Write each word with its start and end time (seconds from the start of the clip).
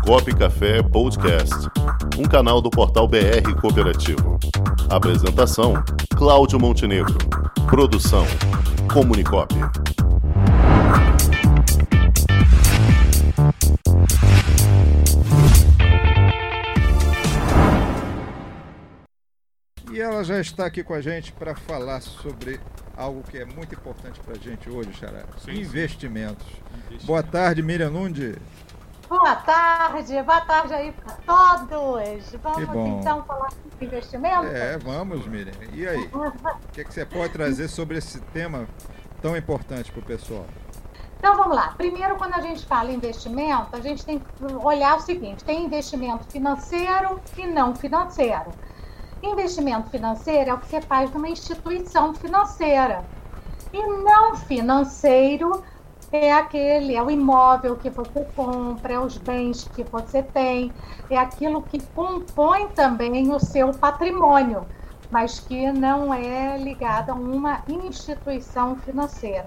Comunicop 0.00 0.34
Café 0.34 0.82
Podcast, 0.82 1.54
um 2.18 2.24
canal 2.24 2.60
do 2.60 2.70
portal 2.70 3.06
BR 3.06 3.54
Cooperativo. 3.60 4.38
Apresentação: 4.88 5.74
Cláudio 6.16 6.58
Montenegro. 6.58 7.16
Produção: 7.68 8.24
Comunicop. 8.92 9.54
E 19.92 20.00
ela 20.00 20.24
já 20.24 20.40
está 20.40 20.66
aqui 20.66 20.82
com 20.82 20.94
a 20.94 21.00
gente 21.00 21.32
para 21.32 21.54
falar 21.54 22.00
sobre 22.00 22.58
algo 22.96 23.22
que 23.22 23.38
é 23.38 23.44
muito 23.44 23.74
importante 23.74 24.18
para 24.20 24.34
a 24.34 24.38
gente 24.38 24.68
hoje, 24.68 24.92
Xará. 24.94 25.24
Investimentos. 25.48 26.46
Boa 27.04 27.22
tarde, 27.22 27.62
Miriam 27.62 27.90
Nundi. 27.90 28.34
Boa 29.10 29.34
tarde, 29.34 30.22
boa 30.22 30.40
tarde 30.42 30.72
aí 30.72 30.92
para 30.92 31.14
todos. 31.26 32.32
Vamos 32.40 33.00
então 33.00 33.24
falar 33.24 33.50
sobre 33.50 33.86
investimento? 33.86 34.46
É, 34.46 34.78
vamos, 34.78 35.26
Miriam. 35.26 35.52
E 35.72 35.84
aí? 35.84 36.08
O 36.14 36.72
que, 36.72 36.82
é 36.82 36.84
que 36.84 36.94
você 36.94 37.04
pode 37.04 37.32
trazer 37.32 37.66
sobre 37.66 37.98
esse 37.98 38.20
tema 38.20 38.68
tão 39.20 39.36
importante 39.36 39.90
para 39.90 39.98
o 39.98 40.04
pessoal? 40.04 40.46
Então 41.18 41.36
vamos 41.36 41.56
lá. 41.56 41.74
Primeiro, 41.76 42.14
quando 42.14 42.34
a 42.34 42.40
gente 42.40 42.64
fala 42.64 42.92
em 42.92 42.94
investimento, 42.94 43.74
a 43.74 43.80
gente 43.80 44.06
tem 44.06 44.20
que 44.20 44.44
olhar 44.62 44.96
o 44.96 45.00
seguinte: 45.00 45.42
tem 45.42 45.64
investimento 45.64 46.24
financeiro 46.30 47.20
e 47.36 47.48
não 47.48 47.74
financeiro. 47.74 48.52
Investimento 49.20 49.90
financeiro 49.90 50.50
é 50.50 50.54
o 50.54 50.58
que 50.58 50.68
você 50.68 50.80
faz 50.80 51.12
numa 51.12 51.28
instituição 51.28 52.14
financeira. 52.14 53.04
E 53.72 53.84
não 54.04 54.36
financeiro 54.36 55.64
é 56.12 56.32
aquele, 56.32 56.96
é 56.96 57.02
o 57.02 57.10
imóvel 57.10 57.76
que 57.76 57.88
você 57.88 58.24
compra, 58.34 58.94
é 58.94 58.98
os 58.98 59.16
bens 59.16 59.68
que 59.74 59.84
você 59.84 60.22
tem, 60.22 60.72
é 61.08 61.16
aquilo 61.16 61.62
que 61.62 61.80
compõe 61.94 62.68
também 62.68 63.32
o 63.32 63.38
seu 63.38 63.72
patrimônio, 63.72 64.66
mas 65.10 65.38
que 65.38 65.70
não 65.72 66.12
é 66.12 66.56
ligado 66.58 67.10
a 67.10 67.14
uma 67.14 67.62
instituição 67.68 68.76
financeira. 68.76 69.46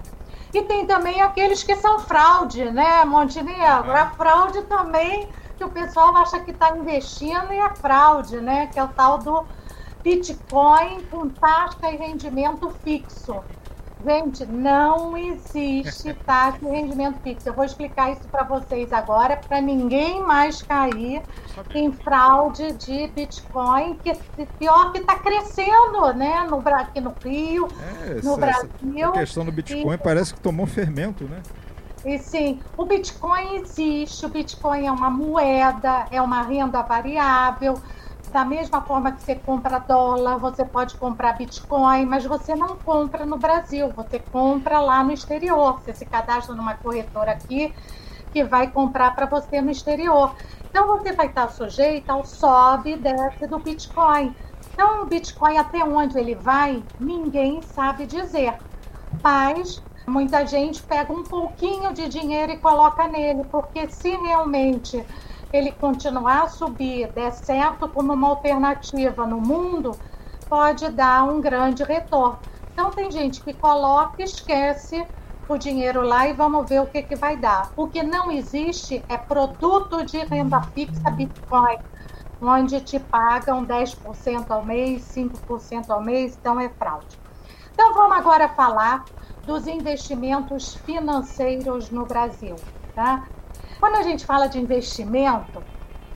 E 0.52 0.62
tem 0.62 0.86
também 0.86 1.20
aqueles 1.20 1.62
que 1.62 1.74
são 1.76 1.98
fraude, 1.98 2.70
né, 2.70 3.04
Montenegro? 3.04 3.92
A 3.92 4.10
fraude 4.10 4.62
também, 4.62 5.28
que 5.56 5.64
o 5.64 5.68
pessoal 5.68 6.16
acha 6.16 6.40
que 6.40 6.52
está 6.52 6.76
investindo 6.76 7.52
e 7.52 7.58
é 7.58 7.74
fraude, 7.74 8.40
né? 8.40 8.68
Que 8.68 8.78
é 8.78 8.84
o 8.84 8.88
tal 8.88 9.18
do 9.18 9.44
Bitcoin 10.02 11.02
com 11.10 11.28
taxa 11.28 11.90
e 11.90 11.96
rendimento 11.96 12.70
fixo. 12.84 13.42
Gente, 14.04 14.44
não 14.44 15.16
existe 15.16 16.12
taxa 16.26 16.58
de 16.58 16.66
rendimento 16.66 17.18
fixo. 17.22 17.48
Eu 17.48 17.54
vou 17.54 17.64
explicar 17.64 18.12
isso 18.12 18.28
para 18.28 18.44
vocês 18.44 18.92
agora, 18.92 19.34
para 19.36 19.62
ninguém 19.62 20.22
mais 20.22 20.60
cair 20.60 21.22
em 21.74 21.90
fraude 21.90 22.72
de 22.72 23.08
Bitcoin, 23.08 23.98
que 24.04 24.14
pior 24.58 24.92
que 24.92 24.98
está 24.98 25.18
crescendo, 25.18 26.12
né? 26.14 26.46
No, 26.50 26.58
aqui 26.74 27.00
no 27.00 27.14
Rio, 27.24 27.66
é, 28.06 28.20
no 28.22 28.36
Brasil. 28.36 29.08
A 29.08 29.12
questão 29.12 29.42
do 29.42 29.52
Bitcoin 29.52 29.94
e, 29.94 29.98
parece 29.98 30.34
que 30.34 30.40
tomou 30.40 30.66
fermento, 30.66 31.24
né? 31.24 31.42
E 32.04 32.18
sim, 32.18 32.60
o 32.76 32.84
Bitcoin 32.84 33.56
existe, 33.56 34.26
o 34.26 34.28
Bitcoin 34.28 34.86
é 34.86 34.92
uma 34.92 35.08
moeda, 35.08 36.06
é 36.10 36.20
uma 36.20 36.42
renda 36.42 36.82
variável 36.82 37.80
da 38.34 38.44
mesma 38.44 38.80
forma 38.80 39.12
que 39.12 39.22
você 39.22 39.36
compra 39.36 39.78
dólar, 39.78 40.38
você 40.38 40.64
pode 40.64 40.96
comprar 40.96 41.34
Bitcoin, 41.34 42.04
mas 42.04 42.24
você 42.24 42.56
não 42.56 42.76
compra 42.76 43.24
no 43.24 43.38
Brasil, 43.38 43.92
você 43.92 44.18
compra 44.18 44.80
lá 44.80 45.04
no 45.04 45.12
exterior. 45.12 45.80
Você 45.80 45.94
se 45.94 46.04
cadastra 46.04 46.52
numa 46.52 46.74
corretora 46.74 47.30
aqui 47.30 47.72
que 48.32 48.42
vai 48.42 48.68
comprar 48.68 49.14
para 49.14 49.26
você 49.26 49.62
no 49.62 49.70
exterior. 49.70 50.34
Então 50.68 50.88
você 50.88 51.12
vai 51.12 51.26
estar 51.26 51.48
sujeito 51.48 52.10
ao 52.10 52.24
sobe 52.24 52.94
e 52.94 52.96
desce 52.96 53.46
do 53.46 53.60
Bitcoin. 53.60 54.34
Então 54.72 55.02
o 55.02 55.06
Bitcoin 55.06 55.56
até 55.56 55.84
onde 55.84 56.18
ele 56.18 56.34
vai, 56.34 56.82
ninguém 56.98 57.62
sabe 57.62 58.04
dizer. 58.04 58.58
Mas 59.22 59.80
muita 60.08 60.44
gente 60.44 60.82
pega 60.82 61.12
um 61.12 61.22
pouquinho 61.22 61.94
de 61.94 62.08
dinheiro 62.08 62.50
e 62.50 62.58
coloca 62.58 63.06
nele, 63.06 63.44
porque 63.44 63.88
se 63.88 64.10
realmente 64.16 65.06
ele 65.56 65.70
continuar 65.70 66.42
a 66.42 66.48
subir, 66.48 67.12
der 67.12 67.30
certo 67.30 67.88
como 67.88 68.12
uma 68.12 68.28
alternativa 68.28 69.24
no 69.24 69.40
mundo, 69.40 69.96
pode 70.48 70.88
dar 70.88 71.22
um 71.22 71.40
grande 71.40 71.84
retorno. 71.84 72.40
Então 72.72 72.90
tem 72.90 73.08
gente 73.08 73.40
que 73.40 73.54
coloca, 73.54 74.20
esquece 74.20 75.06
o 75.48 75.56
dinheiro 75.56 76.02
lá 76.02 76.26
e 76.26 76.32
vamos 76.32 76.68
ver 76.68 76.80
o 76.80 76.86
que, 76.86 77.04
que 77.04 77.14
vai 77.14 77.36
dar. 77.36 77.70
O 77.76 77.86
que 77.86 78.02
não 78.02 78.32
existe 78.32 79.04
é 79.08 79.16
produto 79.16 80.04
de 80.04 80.18
renda 80.24 80.60
fixa 80.60 81.08
Bitcoin, 81.08 81.78
onde 82.42 82.80
te 82.80 82.98
pagam 82.98 83.64
10% 83.64 84.50
ao 84.50 84.64
mês, 84.64 85.02
5% 85.14 85.88
ao 85.88 86.02
mês, 86.02 86.36
então 86.36 86.58
é 86.58 86.68
fraude. 86.68 87.16
Então 87.72 87.94
vamos 87.94 88.16
agora 88.16 88.48
falar 88.48 89.04
dos 89.46 89.68
investimentos 89.68 90.74
financeiros 90.74 91.90
no 91.90 92.04
Brasil. 92.04 92.56
Tá? 92.92 93.24
Quando 93.80 93.96
a 93.96 94.02
gente 94.02 94.24
fala 94.24 94.46
de 94.46 94.58
investimento, 94.58 95.62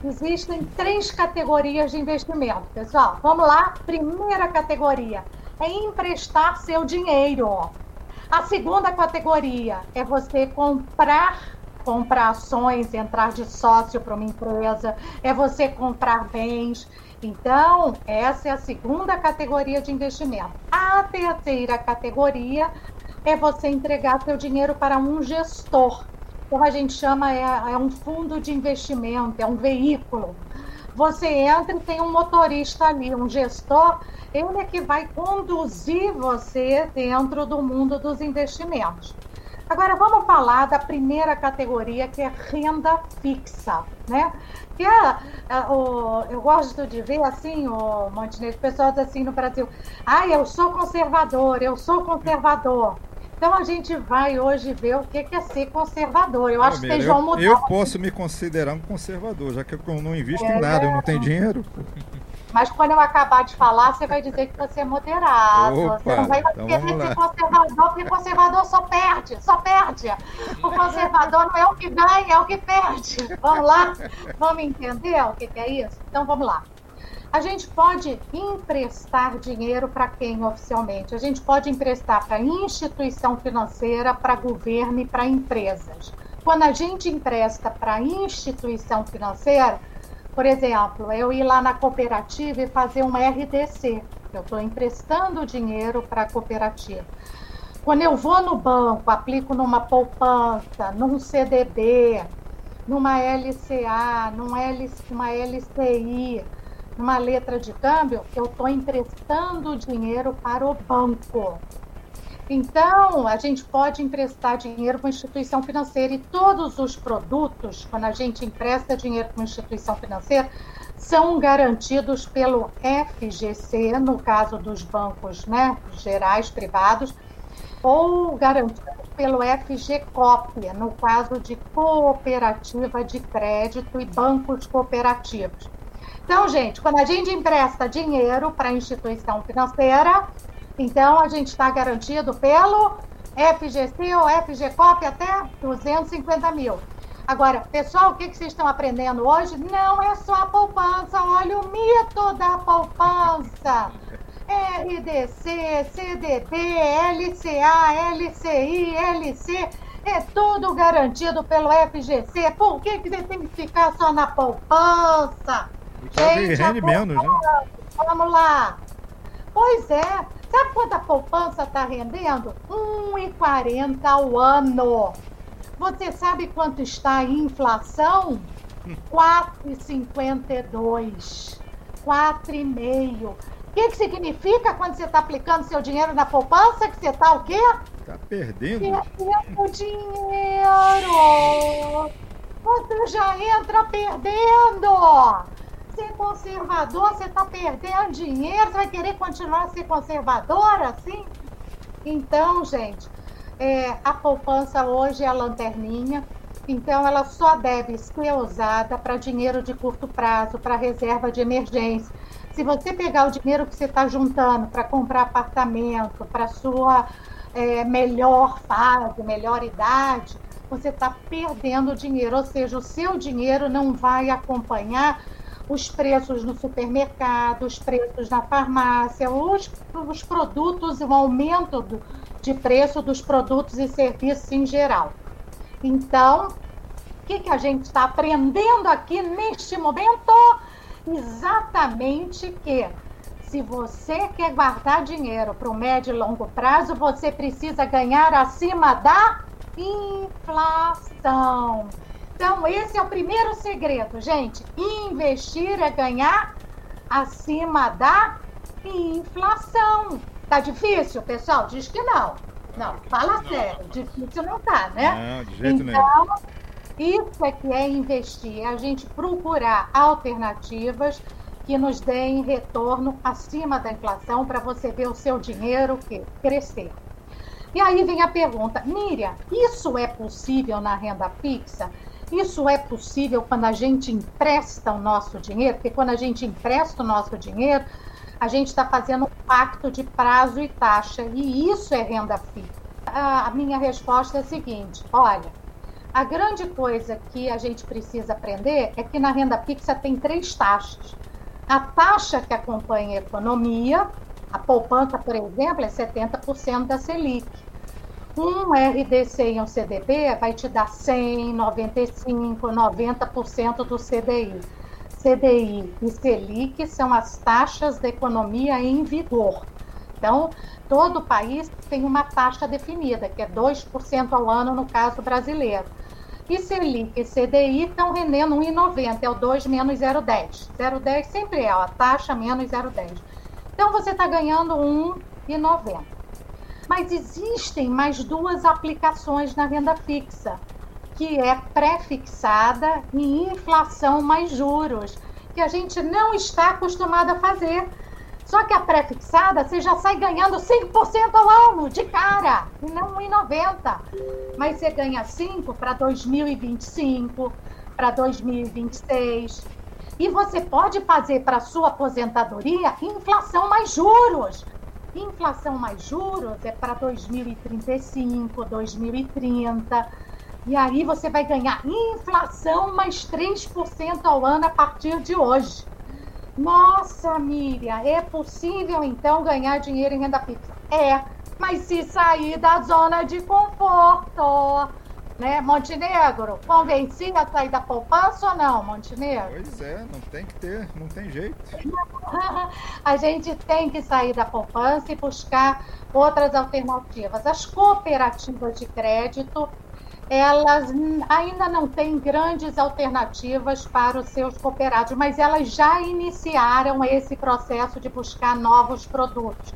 existem 0.03 0.63
três 0.77 1.11
categorias 1.11 1.91
de 1.91 1.99
investimento, 1.99 2.63
pessoal. 2.73 3.19
Vamos 3.21 3.47
lá? 3.47 3.75
Primeira 3.85 4.47
categoria 4.47 5.23
é 5.59 5.69
emprestar 5.69 6.57
seu 6.57 6.85
dinheiro. 6.85 7.69
A 8.31 8.43
segunda 8.43 8.91
categoria 8.91 9.81
é 9.93 10.03
você 10.03 10.47
comprar 10.47 11.59
comprar 11.83 12.29
ações, 12.29 12.93
entrar 12.93 13.31
de 13.31 13.45
sócio 13.45 13.99
para 14.01 14.13
uma 14.13 14.25
empresa, 14.25 14.95
é 15.23 15.33
você 15.33 15.67
comprar 15.69 16.27
bens. 16.29 16.87
Então, 17.21 17.95
essa 18.05 18.49
é 18.49 18.51
a 18.51 18.57
segunda 18.57 19.17
categoria 19.17 19.81
de 19.81 19.91
investimento. 19.91 20.51
A 20.71 21.03
terceira 21.03 21.77
categoria 21.77 22.69
é 23.25 23.35
você 23.35 23.69
entregar 23.69 24.21
seu 24.21 24.37
dinheiro 24.37 24.75
para 24.75 24.97
um 24.97 25.23
gestor 25.23 26.05
como 26.49 26.63
a 26.63 26.69
gente 26.69 26.93
chama, 26.93 27.31
é, 27.31 27.41
é 27.41 27.77
um 27.77 27.89
fundo 27.89 28.39
de 28.39 28.51
investimento, 28.51 29.35
é 29.39 29.45
um 29.45 29.55
veículo. 29.55 30.35
Você 30.95 31.27
entra 31.27 31.75
e 31.75 31.79
tem 31.79 32.01
um 32.01 32.11
motorista 32.11 32.85
ali, 32.85 33.13
um 33.13 33.29
gestor, 33.29 33.99
ele 34.33 34.57
é 34.57 34.65
que 34.65 34.81
vai 34.81 35.07
conduzir 35.07 36.11
você 36.13 36.89
dentro 36.93 37.45
do 37.45 37.61
mundo 37.61 37.99
dos 37.99 38.19
investimentos. 38.19 39.15
Agora 39.69 39.95
vamos 39.95 40.25
falar 40.25 40.65
da 40.65 40.79
primeira 40.79 41.35
categoria, 41.35 42.07
que 42.07 42.23
é 42.23 42.31
renda 42.49 42.99
fixa, 43.21 43.83
né? 44.07 44.33
Que 44.75 44.83
é, 44.83 45.17
é 45.47 45.59
o, 45.69 46.23
eu 46.27 46.41
gosto 46.41 46.87
de 46.87 47.03
ver 47.03 47.21
assim, 47.21 47.67
o 47.67 48.09
Montenegro, 48.09 48.59
pessoas 48.59 48.97
assim 48.97 49.23
no 49.23 49.31
Brasil, 49.31 49.69
ah, 50.03 50.27
eu 50.27 50.43
sou 50.43 50.71
conservador, 50.71 51.61
eu 51.61 51.77
sou 51.77 52.03
conservador. 52.03 52.97
Então 53.39 53.53
a 53.53 53.63
gente 53.63 53.95
vai 53.95 54.37
hoje 54.37 54.73
ver 54.73 54.97
o 54.97 55.03
que 55.03 55.25
é 55.31 55.39
ser 55.39 55.67
conservador. 55.67 56.51
Eu 56.51 56.61
acho 56.61 56.81
que 56.81 56.87
vocês 56.87 57.05
vão 57.05 57.21
mudar. 57.21 57.41
Eu 57.41 57.57
posso 57.61 57.97
me 57.97 58.11
considerar 58.11 58.73
um 58.73 58.81
conservador, 58.81 59.53
já 59.53 59.63
que 59.63 59.75
eu 59.75 60.01
não 60.01 60.13
invisto 60.13 60.45
é, 60.45 60.57
em 60.57 60.59
nada, 60.59 60.83
eu 60.83 60.91
não 60.91 61.01
tenho 61.01 61.21
dinheiro. 61.21 61.65
Mas 62.51 62.69
quando 62.69 62.91
eu 62.91 62.99
acabar 62.99 63.45
de 63.45 63.55
falar, 63.55 63.93
você 63.93 64.05
vai 64.05 64.21
dizer 64.21 64.47
que 64.47 64.57
você 64.57 64.81
é 64.81 64.83
moderado. 64.83 65.85
Opa, 65.85 65.99
você 65.99 66.15
não 66.17 66.25
vai 66.25 66.39
então 66.41 66.67
querer 66.67 67.07
ser 67.07 67.15
conservador, 67.15 67.87
porque 67.93 68.05
conservador 68.09 68.65
só 68.65 68.81
perde, 68.81 69.41
só 69.41 69.55
perde. 69.57 70.11
O 70.61 70.71
conservador 70.71 71.45
não 71.47 71.57
é 71.57 71.65
o 71.65 71.75
que 71.75 71.89
ganha, 71.89 72.33
é 72.33 72.39
o 72.39 72.45
que 72.45 72.57
perde. 72.57 73.37
Vamos 73.41 73.65
lá? 73.65 73.93
Vamos 74.37 74.63
entender 74.63 75.23
o 75.23 75.31
que 75.31 75.49
é 75.55 75.85
isso? 75.85 75.97
Então 76.09 76.25
vamos 76.25 76.45
lá. 76.45 76.63
A 77.31 77.41
gente 77.41 77.67
pode 77.67 78.19
emprestar 78.33 79.37
dinheiro 79.37 79.87
para 79.87 80.07
quem 80.07 80.43
oficialmente? 80.43 81.13
A 81.13 81.17
gente 81.19 81.39
pode 81.39 81.69
emprestar 81.69 82.25
para 82.25 82.39
instituição 82.39 83.37
financeira, 83.37 84.15
para 84.15 84.35
governo 84.35 84.99
e 84.99 85.05
para 85.05 85.27
empresas. 85.27 86.11
Quando 86.43 86.63
a 86.63 86.71
gente 86.71 87.07
empresta 87.07 87.69
para 87.69 88.01
instituição 88.01 89.05
financeira, 89.05 89.79
por 90.33 90.43
exemplo, 90.43 91.11
eu 91.11 91.31
ir 91.31 91.43
lá 91.43 91.61
na 91.61 91.75
cooperativa 91.75 92.63
e 92.63 92.67
fazer 92.67 93.03
um 93.03 93.11
RDC, 93.15 94.01
eu 94.33 94.41
estou 94.41 94.59
emprestando 94.59 95.45
dinheiro 95.45 96.01
para 96.01 96.23
a 96.23 96.31
cooperativa. 96.31 97.05
Quando 97.85 98.01
eu 98.01 98.17
vou 98.17 98.41
no 98.41 98.55
banco, 98.55 99.11
aplico 99.11 99.53
numa 99.53 99.81
poupança, 99.81 100.91
num 100.95 101.19
CDB, 101.19 102.23
numa 102.87 103.19
LCA, 103.19 104.31
numa 104.35 104.63
LCI, 104.63 106.43
numa 106.99 107.17
letra 107.17 107.57
de 107.57 107.71
câmbio, 107.71 108.25
eu 108.35 108.43
estou 108.43 108.67
emprestando 108.67 109.77
dinheiro 109.77 110.35
para 110.43 110.67
o 110.67 110.73
banco. 110.73 111.57
Então, 112.49 113.25
a 113.25 113.37
gente 113.37 113.63
pode 113.63 114.01
emprestar 114.03 114.57
dinheiro 114.57 114.99
para 114.99 115.07
uma 115.07 115.09
instituição 115.09 115.63
financeira 115.63 116.15
e 116.15 116.19
todos 116.19 116.77
os 116.77 116.97
produtos, 116.97 117.87
quando 117.89 118.03
a 118.03 118.11
gente 118.11 118.43
empresta 118.43 118.97
dinheiro 118.97 119.29
para 119.29 119.37
uma 119.37 119.45
instituição 119.45 119.95
financeira, 119.95 120.49
são 120.97 121.39
garantidos 121.39 122.25
pelo 122.25 122.69
FGC, 123.15 123.97
no 123.99 124.19
caso 124.19 124.57
dos 124.57 124.83
bancos 124.83 125.45
né, 125.45 125.77
gerais 125.93 126.49
privados, 126.49 127.15
ou 127.81 128.35
garantidos 128.35 129.07
pelo 129.15 129.39
FGCOP, 129.41 130.73
no 130.73 130.91
caso 130.91 131.39
de 131.39 131.55
cooperativa 131.73 133.05
de 133.05 133.21
crédito 133.21 134.01
e 134.01 134.05
bancos 134.05 134.67
cooperativos. 134.67 135.78
Então, 136.23 136.47
gente, 136.47 136.81
quando 136.81 136.99
a 136.99 137.05
gente 137.05 137.29
empresta 137.31 137.89
dinheiro 137.89 138.51
para 138.51 138.71
instituição 138.71 139.41
financeira, 139.43 140.27
então 140.77 141.19
a 141.19 141.27
gente 141.27 141.47
está 141.47 141.69
garantido 141.71 142.33
pelo 142.33 142.97
FGC 143.35 144.15
ou 144.15 144.29
FGCOP 144.29 145.05
até 145.05 145.43
250 145.61 146.51
mil. 146.51 146.79
Agora, 147.27 147.59
pessoal, 147.71 148.11
o 148.11 148.15
que, 148.15 148.27
que 148.27 148.35
vocês 148.35 148.51
estão 148.51 148.67
aprendendo 148.67 149.27
hoje? 149.27 149.55
Não 149.57 150.01
é 150.01 150.15
só 150.15 150.33
a 150.33 150.45
poupança, 150.47 151.21
olha 151.21 151.59
o 151.59 151.71
mito 151.71 152.33
da 152.33 152.57
poupança. 152.57 153.91
RDC, 154.47 155.91
CDB, 155.93 156.57
LCA, 156.57 158.15
LCI, 158.15 158.95
LC, 158.95 159.69
é 160.05 160.21
tudo 160.33 160.73
garantido 160.73 161.43
pelo 161.43 161.69
FGC. 161.71 162.51
Por 162.57 162.81
que, 162.81 162.97
que 162.97 163.09
você 163.09 163.21
tem 163.21 163.41
que 163.41 163.55
ficar 163.55 163.93
só 163.95 164.11
na 164.11 164.25
poupança? 164.25 165.69
Gente, 166.11 166.55
rende 166.61 166.81
menos, 166.81 167.15
né? 167.15 167.29
Vamos 167.95 168.29
lá. 168.31 168.77
Pois 169.53 169.89
é. 169.89 170.03
Sabe 170.49 170.73
quanto 170.73 170.93
a 170.93 170.99
poupança 170.99 171.63
está 171.63 171.85
rendendo? 171.85 172.53
R$ 172.67 172.75
1,40 173.37 173.99
ao 174.03 174.37
ano. 174.39 175.13
Você 175.77 176.11
sabe 176.11 176.47
quanto 176.47 176.81
está 176.81 177.17
a 177.17 177.23
inflação? 177.23 178.41
4,52. 179.11 181.59
4,5. 182.05 183.25
O 183.25 183.35
que, 183.75 183.89
que 183.89 183.97
significa 183.97 184.73
quando 184.73 184.95
você 184.95 185.03
está 185.03 185.19
aplicando 185.19 185.65
seu 185.65 185.79
dinheiro 185.81 186.13
na 186.13 186.25
poupança? 186.25 186.87
Que 186.87 186.97
você 186.99 187.09
está 187.09 187.33
o 187.33 187.43
quê? 187.43 187.59
Está 187.99 188.17
perdendo. 188.27 188.79
Perdendo 188.79 189.71
dinheiro. 189.71 191.11
Você 192.63 193.07
já 193.07 193.37
entra 193.37 193.83
perdendo 193.85 194.87
ser 195.99 196.13
conservador, 196.13 197.13
você 197.13 197.25
está 197.25 197.45
perdendo 197.45 198.11
dinheiro, 198.11 198.67
você 198.67 198.77
vai 198.77 198.87
querer 198.87 199.17
continuar 199.17 199.63
a 199.63 199.67
ser 199.69 199.83
conservador 199.83 200.81
assim? 200.81 201.25
Então, 202.05 202.63
gente, 202.63 203.09
é, 203.59 203.97
a 204.03 204.13
poupança 204.13 204.85
hoje 204.85 205.23
é 205.23 205.27
a 205.27 205.33
lanterninha, 205.33 206.23
então 206.67 207.05
ela 207.05 207.25
só 207.25 207.57
deve 207.57 207.97
ser 207.97 208.33
usada 208.33 208.97
para 208.97 209.17
dinheiro 209.17 209.61
de 209.61 209.73
curto 209.73 210.07
prazo, 210.07 210.57
para 210.57 210.77
reserva 210.77 211.29
de 211.31 211.41
emergência. 211.41 212.13
Se 212.53 212.63
você 212.63 212.93
pegar 212.93 213.27
o 213.27 213.31
dinheiro 213.31 213.65
que 213.65 213.75
você 213.75 213.85
está 213.85 214.07
juntando 214.07 214.67
para 214.67 214.83
comprar 214.85 215.23
apartamento, 215.23 216.25
para 216.25 216.47
sua 216.47 217.07
é, 217.53 217.83
melhor 217.83 218.59
fase, 218.61 219.21
melhor 219.23 219.63
idade, 219.63 220.37
você 220.69 220.89
está 220.89 221.15
perdendo 221.29 221.95
dinheiro, 221.95 222.37
ou 222.37 222.45
seja, 222.45 222.77
o 222.77 222.81
seu 222.81 223.17
dinheiro 223.17 223.67
não 223.67 223.93
vai 223.93 224.29
acompanhar 224.29 225.21
os 225.69 225.87
preços 225.87 226.43
no 226.43 226.57
supermercado, 226.57 227.63
os 227.63 227.77
preços 227.77 228.29
na 228.29 228.41
farmácia, 228.41 229.29
os, 229.29 229.71
os 229.93 230.23
produtos, 230.23 230.99
o 230.99 231.13
aumento 231.13 231.81
do, 231.81 232.01
de 232.41 232.55
preço 232.55 233.01
dos 233.03 233.21
produtos 233.21 233.77
e 233.77 233.87
serviços 233.87 234.51
em 234.51 234.65
geral. 234.65 235.13
Então, 235.83 236.47
o 236.47 237.25
que, 237.27 237.39
que 237.39 237.49
a 237.49 237.57
gente 237.57 237.85
está 237.85 238.05
aprendendo 238.05 238.87
aqui 238.87 239.21
neste 239.21 239.77
momento? 239.77 240.33
Exatamente 241.07 242.51
que 242.63 242.89
se 243.43 243.61
você 243.61 244.27
quer 244.29 244.53
guardar 244.53 245.03
dinheiro 245.03 245.53
para 245.53 245.69
o 245.69 245.73
médio 245.73 246.15
e 246.15 246.17
longo 246.17 246.47
prazo, 246.49 246.95
você 246.95 247.31
precisa 247.31 247.85
ganhar 247.85 248.33
acima 248.33 248.95
da 248.95 249.41
inflação. 249.77 250.29
Então, 252.39 252.65
esse 252.65 252.97
é 252.97 253.01
o 253.01 253.05
primeiro 253.05 253.53
segredo, 253.55 254.21
gente. 254.21 254.63
Investir 254.77 255.77
é 255.83 255.89
ganhar 255.89 256.55
acima 257.09 257.89
da 257.89 258.39
inflação. 258.85 260.21
Tá 260.47 260.61
difícil, 260.61 261.21
pessoal? 261.21 261.67
Diz 261.67 261.89
que 261.89 262.01
não. 262.01 262.35
Não, 262.77 262.95
fala 263.09 263.43
sério. 263.43 263.85
Difícil 263.89 264.43
não 264.43 264.57
tá, 264.61 264.89
né? 264.91 265.35
Não, 265.35 265.43
de 265.43 265.57
jeito 265.57 265.83
então, 265.83 266.27
nenhum. 266.97 267.19
Isso 267.19 267.43
é 267.43 267.51
que 267.51 267.67
é 267.73 267.89
investir, 267.89 268.61
é 268.61 268.67
a 268.67 268.77
gente 268.77 269.05
procurar 269.07 269.89
alternativas 269.93 271.21
que 271.65 271.77
nos 271.77 271.99
deem 271.99 272.41
retorno 272.41 273.19
acima 273.21 273.79
da 273.79 273.91
inflação 273.91 274.45
para 274.45 274.61
você 274.61 274.93
ver 274.93 275.09
o 275.09 275.13
seu 275.13 275.39
dinheiro 275.39 275.99
crescer. 276.41 276.89
E 277.75 277.81
aí 277.81 278.01
vem 278.05 278.21
a 278.21 278.29
pergunta, 278.29 278.81
Miriam, 278.85 279.35
isso 279.51 279.97
é 279.97 280.07
possível 280.07 280.79
na 280.79 280.95
renda 280.95 281.29
fixa? 281.41 281.91
Isso 282.31 282.69
é 282.69 282.77
possível 282.77 283.43
quando 283.43 283.65
a 283.65 283.71
gente 283.71 284.11
empresta 284.11 284.93
o 284.93 285.01
nosso 285.01 285.39
dinheiro, 285.39 285.75
porque 285.75 285.91
quando 285.91 286.09
a 286.09 286.15
gente 286.15 286.45
empresta 286.45 287.03
o 287.03 287.05
nosso 287.05 287.37
dinheiro, 287.37 287.85
a 288.39 288.47
gente 288.47 288.67
está 288.67 288.87
fazendo 288.87 289.25
um 289.25 289.31
pacto 289.47 289.91
de 289.91 290.03
prazo 290.03 290.59
e 290.61 290.69
taxa, 290.69 291.23
e 291.23 291.69
isso 291.71 291.93
é 291.93 292.03
renda 292.03 292.37
fixa. 292.37 292.79
A 293.05 293.49
minha 293.51 293.77
resposta 293.79 294.37
é 294.37 294.41
a 294.41 294.43
seguinte: 294.43 295.07
olha, 295.11 295.55
a 296.13 296.23
grande 296.23 296.67
coisa 296.69 297.15
que 297.17 297.49
a 297.49 297.57
gente 297.57 297.85
precisa 297.85 298.33
aprender 298.33 298.93
é 298.95 299.03
que 299.03 299.19
na 299.19 299.31
renda 299.31 299.57
fixa 299.63 299.95
tem 299.95 300.19
três 300.19 300.55
taxas. 300.55 301.17
A 301.67 301.79
taxa 301.79 302.41
que 302.41 302.53
acompanha 302.53 303.19
a 303.19 303.23
economia, 303.23 304.09
a 304.51 304.59
poupança, 304.59 305.17
por 305.19 305.35
exemplo, 305.35 305.85
é 305.85 305.89
70% 305.89 306.87
da 306.87 306.97
Selic 306.97 307.68
um 308.39 308.71
RDC 308.71 309.53
e 309.53 309.61
um 309.61 309.67
CDB 309.67 310.33
vai 310.35 310.53
te 310.53 310.69
dar 310.69 310.87
100, 310.87 311.53
95, 311.53 312.67
90% 312.67 313.75
do 313.85 313.97
CDI. 313.97 314.61
CDI 315.21 315.93
e 316.01 316.09
Selic 316.09 316.87
são 316.87 317.13
as 317.13 317.37
taxas 317.37 317.99
da 317.99 318.07
economia 318.07 318.79
em 318.79 319.03
vigor. 319.03 319.65
Então, 320.17 320.49
todo 320.87 321.21
país 321.21 321.69
tem 321.89 322.05
uma 322.05 322.23
taxa 322.23 322.67
definida, 322.67 323.27
que 323.27 323.41
é 323.41 323.47
2% 323.47 324.33
ao 324.33 324.49
ano 324.49 324.73
no 324.73 324.85
caso 324.85 325.21
brasileiro. 325.21 325.85
E 326.49 326.57
Selic 326.59 327.11
e 327.19 327.25
CDI 327.25 327.83
estão 327.83 328.13
rendendo 328.13 328.55
1,90, 328.55 329.19
é 329.21 329.29
o 329.29 329.35
2 329.35 329.67
menos 329.67 329.99
0,10. 329.99 330.69
0,10 330.77 331.23
sempre 331.25 331.61
é 331.61 331.69
a 331.69 331.87
taxa 331.89 332.33
menos 332.33 332.71
0,10. 332.71 333.11
Então, 333.73 333.91
você 333.91 334.11
está 334.11 334.27
ganhando 334.27 334.73
1,90. 334.75 336.18
Mas 336.89 337.11
existem 337.11 337.87
mais 337.87 338.23
duas 338.23 338.65
aplicações 338.65 339.55
na 339.55 339.67
renda 339.67 339.95
fixa, 339.95 340.59
que 341.13 341.39
é 341.39 341.55
pré-fixada 341.71 343.03
e 343.13 343.43
inflação 343.43 344.23
mais 344.23 344.49
juros, 344.49 345.15
que 345.53 345.61
a 345.61 345.67
gente 345.67 346.01
não 346.01 346.33
está 346.33 346.71
acostumado 346.71 347.29
a 347.29 347.35
fazer. 347.35 347.87
Só 348.43 348.63
que 348.63 348.73
a 348.73 348.79
pré-fixada 348.79 349.63
você 349.63 349.79
já 349.79 349.97
sai 349.97 350.15
ganhando 350.15 350.57
5% 350.57 351.35
ao 351.35 351.73
ano 351.73 351.89
de 351.89 352.05
cara, 352.05 352.67
e 352.81 352.89
não 352.89 353.15
1,90. 353.17 354.01
Mas 354.57 354.79
você 354.79 354.89
ganha 354.89 355.23
5 355.23 355.75
para 355.75 355.93
2025, 355.93 357.53
para 357.95 358.09
2026. 358.09 359.63
E 360.17 360.27
você 360.29 360.61
pode 360.61 361.01
fazer 361.01 361.41
para 361.41 361.59
sua 361.59 361.89
aposentadoria 361.89 362.95
inflação 363.03 363.69
mais 363.69 363.93
juros. 363.93 364.65
Inflação 365.15 365.77
mais 365.77 366.03
juros 366.03 366.63
é 366.63 366.71
para 366.71 366.93
2035, 366.93 368.65
2030. 368.65 370.07
E 370.67 370.75
aí 370.75 371.03
você 371.03 371.29
vai 371.29 371.45
ganhar 371.45 371.81
inflação 371.85 372.95
mais 372.95 373.25
3% 373.25 374.19
ao 374.23 374.45
ano 374.45 374.65
a 374.65 374.69
partir 374.69 375.19
de 375.21 375.35
hoje. 375.35 375.85
Nossa, 376.57 377.39
Miriam, 377.39 377.99
é 377.99 378.21
possível 378.21 379.03
então 379.03 379.43
ganhar 379.43 379.77
dinheiro 379.79 380.13
em 380.13 380.19
renda 380.19 380.39
fixa? 380.39 380.73
É, 380.91 381.23
mas 381.57 381.79
se 381.83 382.03
sair 382.03 382.57
da 382.57 382.81
zona 382.81 383.23
de 383.23 383.41
conforto 383.41 384.89
né? 385.39 385.61
Montenegro, 385.61 386.59
convencia 386.67 387.33
a 387.39 387.47
sair 387.47 387.69
da 387.69 387.79
poupança 387.79 388.49
ou 388.49 388.55
não, 388.55 388.83
Montenegro? 388.83 389.51
Pois 389.51 389.81
é, 389.81 389.99
não 389.99 390.19
tem 390.19 390.45
que 390.45 390.53
ter, 390.55 390.89
não 390.95 391.07
tem 391.07 391.31
jeito. 391.31 391.55
a 393.03 393.15
gente 393.15 393.55
tem 393.55 393.89
que 393.89 394.01
sair 394.01 394.33
da 394.33 394.43
poupança 394.43 395.11
e 395.11 395.15
buscar 395.15 395.83
outras 396.13 396.53
alternativas. 396.53 397.45
As 397.45 397.65
cooperativas 397.65 398.77
de 398.77 398.85
crédito, 398.87 399.69
elas 400.29 400.91
ainda 401.29 401.69
não 401.69 401.87
têm 401.87 402.19
grandes 402.19 402.77
alternativas 402.77 403.85
para 403.85 404.19
os 404.19 404.27
seus 404.29 404.57
cooperados, 404.57 405.13
mas 405.13 405.39
elas 405.39 405.69
já 405.69 406.01
iniciaram 406.01 407.03
esse 407.03 407.37
processo 407.37 407.99
de 407.99 408.09
buscar 408.09 408.55
novos 408.57 409.05
produtos. 409.05 409.73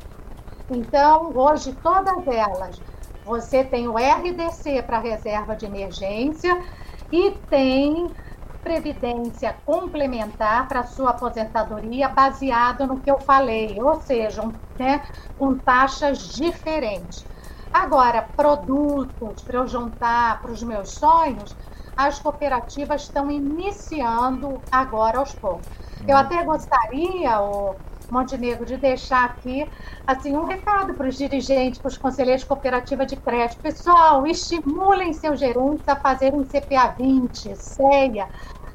Então, 0.70 1.32
hoje, 1.34 1.72
todas 1.82 2.26
elas 2.26 2.80
você 3.24 3.64
tem 3.64 3.88
o 3.88 3.96
RDC 3.96 4.82
para 4.82 4.98
reserva 4.98 5.56
de 5.56 5.66
emergência 5.66 6.62
e 7.10 7.32
tem 7.48 8.14
previdência 8.62 9.54
complementar 9.66 10.66
para 10.66 10.84
sua 10.84 11.10
aposentadoria 11.10 12.08
baseado 12.08 12.86
no 12.86 13.00
que 13.00 13.10
eu 13.10 13.20
falei, 13.20 13.80
ou 13.80 14.00
seja, 14.00 14.42
um, 14.42 14.52
né, 14.78 15.02
com 15.38 15.58
taxas 15.58 16.18
diferentes. 16.18 17.26
Agora, 17.72 18.22
produtos 18.36 19.42
para 19.42 19.58
eu 19.58 19.66
juntar 19.66 20.40
para 20.40 20.50
os 20.50 20.62
meus 20.62 20.92
sonhos, 20.92 21.54
as 21.96 22.18
cooperativas 22.18 23.02
estão 23.02 23.30
iniciando 23.30 24.62
agora 24.70 25.18
aos 25.18 25.34
poucos. 25.34 25.68
Eu 26.06 26.16
até 26.16 26.42
gostaria, 26.44 27.40
o 27.40 27.76
Montenegro, 28.10 28.64
de 28.64 28.76
deixar 28.76 29.24
aqui 29.24 29.68
assim 30.06 30.36
um 30.36 30.44
recado 30.44 30.94
para 30.94 31.08
os 31.08 31.16
dirigentes, 31.16 31.80
para 31.80 31.88
os 31.88 31.98
conselheiros 31.98 32.42
de 32.42 32.48
cooperativa 32.48 33.04
de 33.06 33.16
crédito. 33.16 33.60
Pessoal, 33.60 34.26
estimulem 34.26 35.12
seus 35.12 35.40
gerentes 35.40 35.88
a 35.88 35.96
fazerem 35.96 36.44
CPA 36.44 36.94
20, 36.96 37.56
CEIA, 37.56 38.28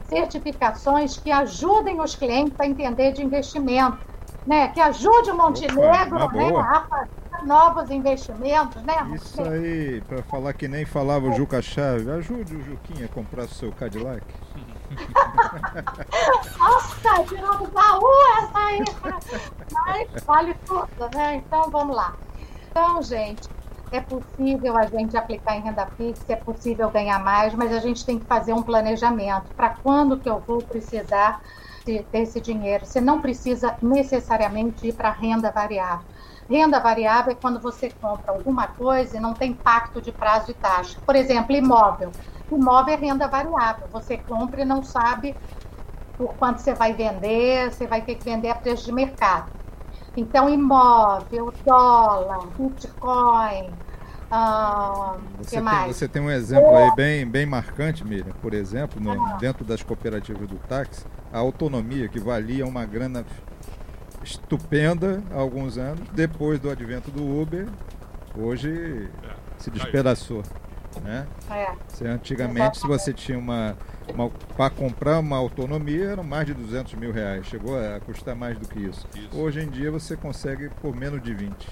certificações 0.07 1.17
que 1.17 1.31
ajudem 1.31 2.01
os 2.01 2.15
clientes 2.15 2.59
a 2.59 2.65
entender 2.65 3.13
de 3.13 3.23
investimento, 3.23 3.99
né? 4.45 4.69
Que 4.69 4.81
ajude 4.81 5.31
o 5.31 5.37
Montenegro 5.37 6.23
Opa, 6.23 6.33
né, 6.33 6.55
a 6.55 6.81
fazer 6.81 7.19
novos 7.45 7.89
investimentos, 7.89 8.81
né? 8.83 8.95
Isso 9.13 9.41
aí, 9.41 10.01
para 10.01 10.21
falar 10.23 10.53
que 10.53 10.67
nem 10.67 10.85
falava 10.85 11.27
o 11.27 11.33
Juca 11.33 11.61
Chave, 11.61 12.09
ajude 12.11 12.55
o 12.55 12.61
Juquinha 12.63 13.05
a 13.05 13.09
comprar 13.09 13.43
o 13.43 13.49
seu 13.49 13.71
Cadillac. 13.71 14.23
Nossa, 16.57 17.23
tirou 17.27 17.57
do 17.57 17.67
baú 17.67 18.07
essa 18.37 18.59
aí. 18.59 18.83
Mas 19.71 20.23
vale 20.23 20.53
tudo, 20.65 21.09
né? 21.13 21.35
Então 21.35 21.69
vamos 21.69 21.95
lá. 21.95 22.15
Então, 22.69 23.01
gente, 23.01 23.49
é 23.91 23.99
possível 23.99 24.77
a 24.77 24.85
gente 24.85 25.17
aplicar 25.17 25.57
em 25.57 25.61
renda 25.61 25.85
fixa, 25.97 26.23
é 26.29 26.35
possível 26.35 26.89
ganhar 26.89 27.19
mais, 27.19 27.53
mas 27.53 27.71
a 27.71 27.79
gente 27.79 28.05
tem 28.05 28.19
que 28.19 28.25
fazer 28.25 28.53
um 28.53 28.61
planejamento 28.61 29.53
para 29.55 29.69
quando 29.69 30.17
que 30.17 30.29
eu 30.29 30.39
vou 30.39 30.61
precisar 30.61 31.41
desse 32.11 32.39
dinheiro. 32.39 32.85
Você 32.85 33.01
não 33.01 33.19
precisa 33.19 33.75
necessariamente 33.81 34.87
ir 34.87 34.93
para 34.93 35.11
renda 35.11 35.51
variável. 35.51 36.05
Renda 36.47 36.79
variável 36.79 37.31
é 37.31 37.35
quando 37.35 37.59
você 37.59 37.91
compra 38.01 38.31
alguma 38.31 38.67
coisa 38.67 39.17
e 39.17 39.19
não 39.19 39.33
tem 39.33 39.53
pacto 39.53 40.01
de 40.01 40.11
prazo 40.11 40.51
e 40.51 40.53
taxa. 40.53 40.99
Por 41.05 41.15
exemplo, 41.15 41.55
imóvel. 41.55 42.11
Imóvel 42.51 42.93
é 42.93 42.97
renda 42.97 43.27
variável. 43.27 43.87
Você 43.91 44.17
compra 44.17 44.61
e 44.61 44.65
não 44.65 44.83
sabe 44.83 45.35
por 46.17 46.33
quanto 46.35 46.59
você 46.59 46.73
vai 46.73 46.93
vender, 46.93 47.71
você 47.71 47.87
vai 47.87 48.01
ter 48.01 48.15
que 48.15 48.25
vender 48.25 48.49
a 48.49 48.55
preço 48.55 48.85
de 48.85 48.91
mercado. 48.91 49.49
Então, 50.17 50.49
imóvel, 50.49 51.53
dólar, 51.65 52.45
Bitcoin. 52.57 53.69
Ah, 54.31 55.15
você, 55.37 55.43
que 55.43 55.55
tem, 55.55 55.61
mais? 55.61 55.95
você 55.95 56.07
tem 56.07 56.21
um 56.21 56.29
exemplo 56.29 56.75
aí 56.75 56.93
bem, 56.95 57.25
bem 57.25 57.45
marcante, 57.45 58.05
Miriam. 58.05 58.33
Por 58.41 58.53
exemplo, 58.53 59.01
no, 59.01 59.37
dentro 59.37 59.63
das 59.63 59.81
cooperativas 59.81 60.47
do 60.47 60.57
táxi, 60.57 61.05
a 61.31 61.39
autonomia, 61.39 62.07
que 62.07 62.19
valia 62.19 62.65
uma 62.65 62.85
grana 62.85 63.25
estupenda 64.23 65.23
há 65.31 65.39
alguns 65.39 65.77
anos, 65.77 66.07
depois 66.11 66.59
do 66.59 66.69
advento 66.69 67.09
do 67.09 67.23
Uber, 67.41 67.67
hoje 68.37 69.09
se 69.57 69.71
despedaçou. 69.71 70.43
Né? 71.01 71.27
É. 71.51 71.71
Você, 71.87 72.07
antigamente, 72.07 72.79
se 72.79 72.87
você 72.87 73.13
tinha 73.13 73.37
uma, 73.37 73.77
uma 74.13 74.29
para 74.55 74.69
comprar 74.69 75.19
uma 75.19 75.37
autonomia, 75.37 76.11
eram 76.11 76.23
mais 76.23 76.45
de 76.45 76.53
200 76.53 76.95
mil 76.95 77.11
reais. 77.11 77.45
Chegou 77.45 77.77
a 77.77 77.99
custar 77.99 78.35
mais 78.35 78.57
do 78.57 78.67
que 78.67 78.79
isso. 78.79 79.07
Isso. 79.15 79.37
Hoje 79.37 79.61
em 79.61 79.69
dia 79.69 79.91
você 79.91 80.17
consegue 80.17 80.69
por 80.81 80.95
menos 80.95 81.21
de 81.21 81.33
20. 81.33 81.67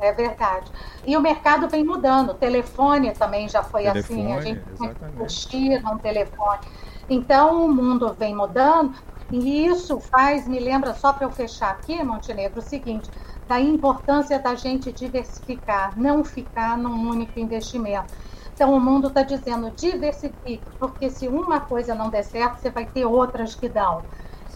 É 0.00 0.12
verdade. 0.12 0.70
E 1.06 1.16
o 1.16 1.20
mercado 1.20 1.68
vem 1.68 1.84
mudando. 1.84 2.30
O 2.30 2.34
telefone 2.34 3.12
também 3.12 3.48
já 3.48 3.62
foi 3.62 3.86
assim. 3.86 4.32
A 4.32 4.40
Telefone, 4.40 4.64
gente 4.80 5.14
investir 5.14 5.82
num 5.82 5.98
telefone. 5.98 6.60
Então, 7.08 7.66
o 7.66 7.68
mundo 7.72 8.14
vem 8.18 8.34
mudando. 8.34 8.94
E 9.30 9.66
isso 9.66 9.98
faz, 9.98 10.46
me 10.46 10.58
lembra, 10.58 10.92
só 10.94 11.12
para 11.12 11.26
eu 11.26 11.30
fechar 11.30 11.70
aqui, 11.70 12.02
Montenegro, 12.02 12.58
o 12.58 12.62
seguinte: 12.62 13.08
da 13.48 13.60
importância 13.60 14.38
da 14.38 14.54
gente 14.54 14.92
diversificar, 14.92 15.98
não 15.98 16.24
ficar 16.24 16.76
num 16.78 17.08
único 17.08 17.38
investimento. 17.38 18.12
Então, 18.54 18.74
o 18.74 18.80
mundo 18.80 19.08
está 19.08 19.22
dizendo 19.22 19.70
diversifique, 19.70 20.62
porque 20.78 21.10
se 21.10 21.26
uma 21.26 21.60
coisa 21.60 21.94
não 21.94 22.10
der 22.10 22.22
certo, 22.22 22.60
você 22.60 22.70
vai 22.70 22.86
ter 22.86 23.04
outras 23.04 23.54
que 23.54 23.68
dão. 23.68 24.02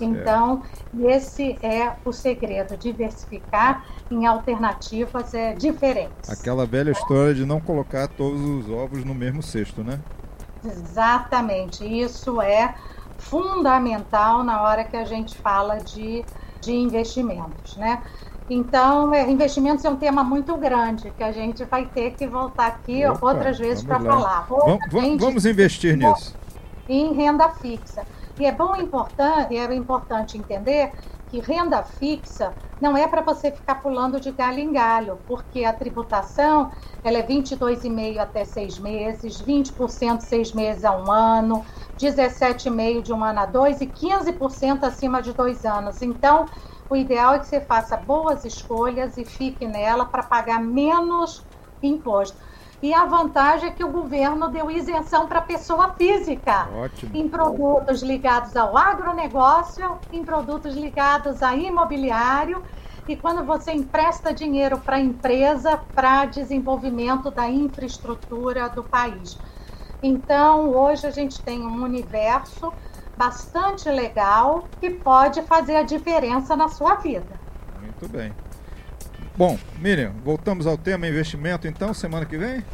Então, 0.00 0.62
esse 0.98 1.58
é 1.62 1.92
o 2.04 2.12
segredo, 2.12 2.76
diversificar 2.76 3.84
em 4.10 4.26
alternativas 4.26 5.32
é, 5.32 5.54
diferentes. 5.54 6.28
Aquela 6.28 6.66
velha 6.66 6.90
história 6.90 7.34
de 7.34 7.46
não 7.46 7.60
colocar 7.60 8.06
todos 8.08 8.40
os 8.40 8.70
ovos 8.70 9.04
no 9.04 9.14
mesmo 9.14 9.42
cesto, 9.42 9.82
né? 9.82 9.98
Exatamente, 10.64 11.84
isso 11.84 12.40
é 12.42 12.74
fundamental 13.18 14.44
na 14.44 14.62
hora 14.62 14.84
que 14.84 14.96
a 14.96 15.04
gente 15.04 15.36
fala 15.38 15.78
de, 15.78 16.24
de 16.60 16.72
investimentos, 16.72 17.76
né? 17.76 18.02
Então, 18.48 19.12
é, 19.12 19.28
investimentos 19.28 19.84
é 19.84 19.90
um 19.90 19.96
tema 19.96 20.22
muito 20.22 20.56
grande 20.56 21.10
que 21.10 21.22
a 21.22 21.32
gente 21.32 21.64
vai 21.64 21.86
ter 21.86 22.12
que 22.12 22.26
voltar 22.26 22.66
aqui 22.66 23.04
Opa, 23.06 23.26
outras 23.26 23.58
vezes 23.58 23.82
para 23.82 23.98
falar. 23.98 24.46
Vamos, 24.90 25.20
vamos 25.20 25.46
investir 25.46 25.96
nisso. 25.96 26.34
em 26.88 27.12
renda 27.12 27.48
fixa. 27.48 28.04
E 28.38 28.46
é 28.46 28.52
bom 28.52 28.76
importante, 28.76 29.56
é 29.56 29.74
importante 29.74 30.38
entender 30.38 30.92
que 31.28 31.40
renda 31.40 31.82
fixa 31.82 32.52
não 32.80 32.96
é 32.96 33.08
para 33.08 33.22
você 33.22 33.50
ficar 33.50 33.76
pulando 33.76 34.20
de 34.20 34.30
galho 34.30 34.58
em 34.58 34.72
galho, 34.72 35.18
porque 35.26 35.64
a 35.64 35.72
tributação 35.72 36.70
ela 37.02 37.18
é 37.18 37.22
22,5 37.22 38.18
até 38.18 38.44
seis 38.44 38.78
meses, 38.78 39.42
20% 39.42 40.20
seis 40.20 40.52
meses 40.52 40.84
a 40.84 40.92
um 40.96 41.10
ano, 41.10 41.64
17,5 41.98 43.02
de 43.02 43.12
um 43.12 43.24
ano 43.24 43.40
a 43.40 43.46
dois 43.46 43.80
e 43.80 43.86
15% 43.86 44.84
acima 44.84 45.22
de 45.22 45.32
dois 45.32 45.64
anos. 45.64 46.02
Então, 46.02 46.46
o 46.88 46.96
ideal 46.96 47.34
é 47.34 47.38
que 47.38 47.46
você 47.46 47.60
faça 47.60 47.96
boas 47.96 48.44
escolhas 48.44 49.16
e 49.16 49.24
fique 49.24 49.66
nela 49.66 50.04
para 50.04 50.22
pagar 50.22 50.60
menos 50.60 51.44
imposto. 51.82 52.36
E 52.82 52.92
a 52.92 53.04
vantagem 53.06 53.70
é 53.70 53.72
que 53.72 53.82
o 53.82 53.90
governo 53.90 54.48
deu 54.48 54.70
isenção 54.70 55.26
para 55.26 55.40
pessoa 55.40 55.94
física 55.94 56.68
Ótimo. 56.72 57.16
em 57.16 57.28
produtos 57.28 58.02
ligados 58.02 58.54
ao 58.54 58.76
agronegócio, 58.76 59.98
em 60.12 60.22
produtos 60.22 60.74
ligados 60.74 61.42
a 61.42 61.56
imobiliário 61.56 62.62
e 63.08 63.16
quando 63.16 63.44
você 63.44 63.72
empresta 63.72 64.32
dinheiro 64.32 64.78
para 64.78 64.96
a 64.96 65.00
empresa 65.00 65.80
para 65.94 66.26
desenvolvimento 66.26 67.30
da 67.30 67.48
infraestrutura 67.48 68.68
do 68.68 68.82
país. 68.82 69.38
Então, 70.02 70.70
hoje 70.70 71.06
a 71.06 71.10
gente 71.10 71.40
tem 71.42 71.62
um 71.62 71.82
universo 71.82 72.72
bastante 73.16 73.88
legal 73.88 74.68
que 74.80 74.90
pode 74.90 75.42
fazer 75.42 75.76
a 75.76 75.82
diferença 75.82 76.54
na 76.54 76.68
sua 76.68 76.96
vida. 76.96 77.40
Muito 77.80 78.08
bem. 78.08 78.32
Bom, 79.36 79.58
Miriam, 79.78 80.12
voltamos 80.24 80.66
ao 80.66 80.78
tema 80.78 81.06
investimento 81.06 81.66
então, 81.66 81.92
semana 81.92 82.24
que 82.24 82.36
vem? 82.36 82.64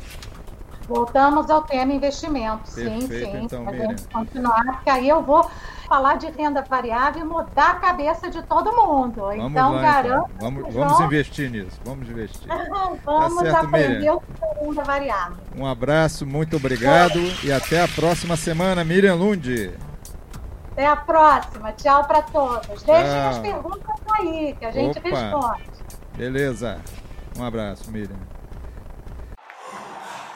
Voltamos 0.86 1.48
ao 1.48 1.62
tema 1.62 1.92
investimento, 1.92 2.68
sim, 2.68 3.00
sim. 3.02 3.36
então, 3.42 3.66
a 3.66 3.70
Miriam. 3.70 3.90
gente 3.90 4.08
continuar, 4.08 4.64
porque 4.64 4.90
aí 4.90 5.08
eu 5.08 5.22
vou 5.22 5.48
falar 5.88 6.16
de 6.16 6.28
renda 6.30 6.62
variável 6.62 7.22
e 7.22 7.24
mudar 7.24 7.70
a 7.70 7.74
cabeça 7.76 8.28
de 8.28 8.42
todo 8.42 8.72
mundo. 8.72 9.20
Vamos 9.22 9.50
então, 9.50 9.72
lá, 9.72 9.82
garanto 9.82 10.30
então. 10.36 10.50
Vamos, 10.50 10.74
vamos 10.74 10.98
vão- 10.98 11.06
investir 11.06 11.50
nisso. 11.50 11.80
Vamos 11.84 12.08
investir. 12.08 12.48
Vamos 13.04 13.40
certo, 13.40 13.56
aprender 13.66 13.88
Miriam. 13.98 14.14
o 14.16 14.20
que 14.20 14.44
é 14.44 14.64
renda 14.64 14.84
variável. 14.84 15.36
Um 15.56 15.66
abraço, 15.66 16.26
muito 16.26 16.56
obrigado 16.56 17.18
e 17.44 17.52
até 17.52 17.82
a 17.82 17.88
próxima 17.88 18.36
semana, 18.36 18.84
Miriam 18.84 19.14
Lund. 19.14 19.72
Até 20.72 20.86
a 20.86 20.96
próxima. 20.96 21.72
Tchau 21.72 22.04
para 22.04 22.22
todos. 22.22 22.82
Deixem 22.82 23.04
Tchau. 23.04 23.28
as 23.28 23.38
perguntas 23.38 23.96
aí, 24.18 24.56
que 24.58 24.64
a 24.64 24.70
gente 24.70 24.98
Opa. 24.98 25.08
responde. 25.08 25.62
Beleza. 26.16 26.78
Um 27.38 27.44
abraço, 27.44 27.90
Miriam. 27.90 28.16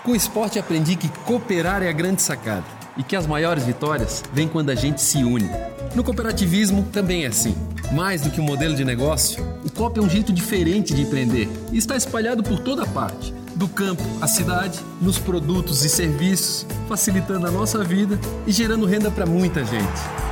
Com 0.05 0.13
o 0.13 0.17
esporte 0.17 0.59
aprendi 0.59 0.95
que 0.95 1.09
cooperar 1.09 1.83
é 1.83 1.89
a 1.89 1.93
grande 1.93 2.23
sacada 2.23 2.65
e 2.97 3.03
que 3.03 3.17
as 3.17 3.27
maiores 3.27 3.65
vitórias 3.65 4.23
vêm 4.33 4.47
quando 4.47 4.71
a 4.71 4.75
gente 4.75 5.01
se 5.03 5.25
une. 5.25 5.51
No 5.95 6.05
cooperativismo 6.05 6.85
também 6.93 7.25
é 7.25 7.29
assim. 7.29 7.57
Mais 7.93 8.21
do 8.23 8.31
que 8.31 8.41
um 8.41 8.45
modelo 8.45 8.75
de 8.75 8.85
negócio, 8.85 9.45
o 9.65 9.71
COP 9.71 9.99
é 9.99 10.03
um 10.03 10.09
jeito 10.09 10.33
diferente 10.33 10.95
de 10.95 11.03
empreender 11.03 11.49
e 11.73 11.79
está 11.79 11.97
espalhado 11.97 12.43
por 12.43 12.59
toda 12.61 12.87
parte, 12.87 13.33
do 13.55 13.69
campo 13.69 14.03
à 14.21 14.27
cidade, 14.27 14.79
nos 15.01 15.19
produtos 15.19 15.85
e 15.85 15.89
serviços, 15.89 16.67
facilitando 16.89 17.47
a 17.47 17.51
nossa 17.51 17.83
vida 17.83 18.19
e 18.47 18.53
gerando 18.53 18.87
renda 18.87 19.11
para 19.11 19.27
muita 19.27 19.65
gente. 19.65 20.26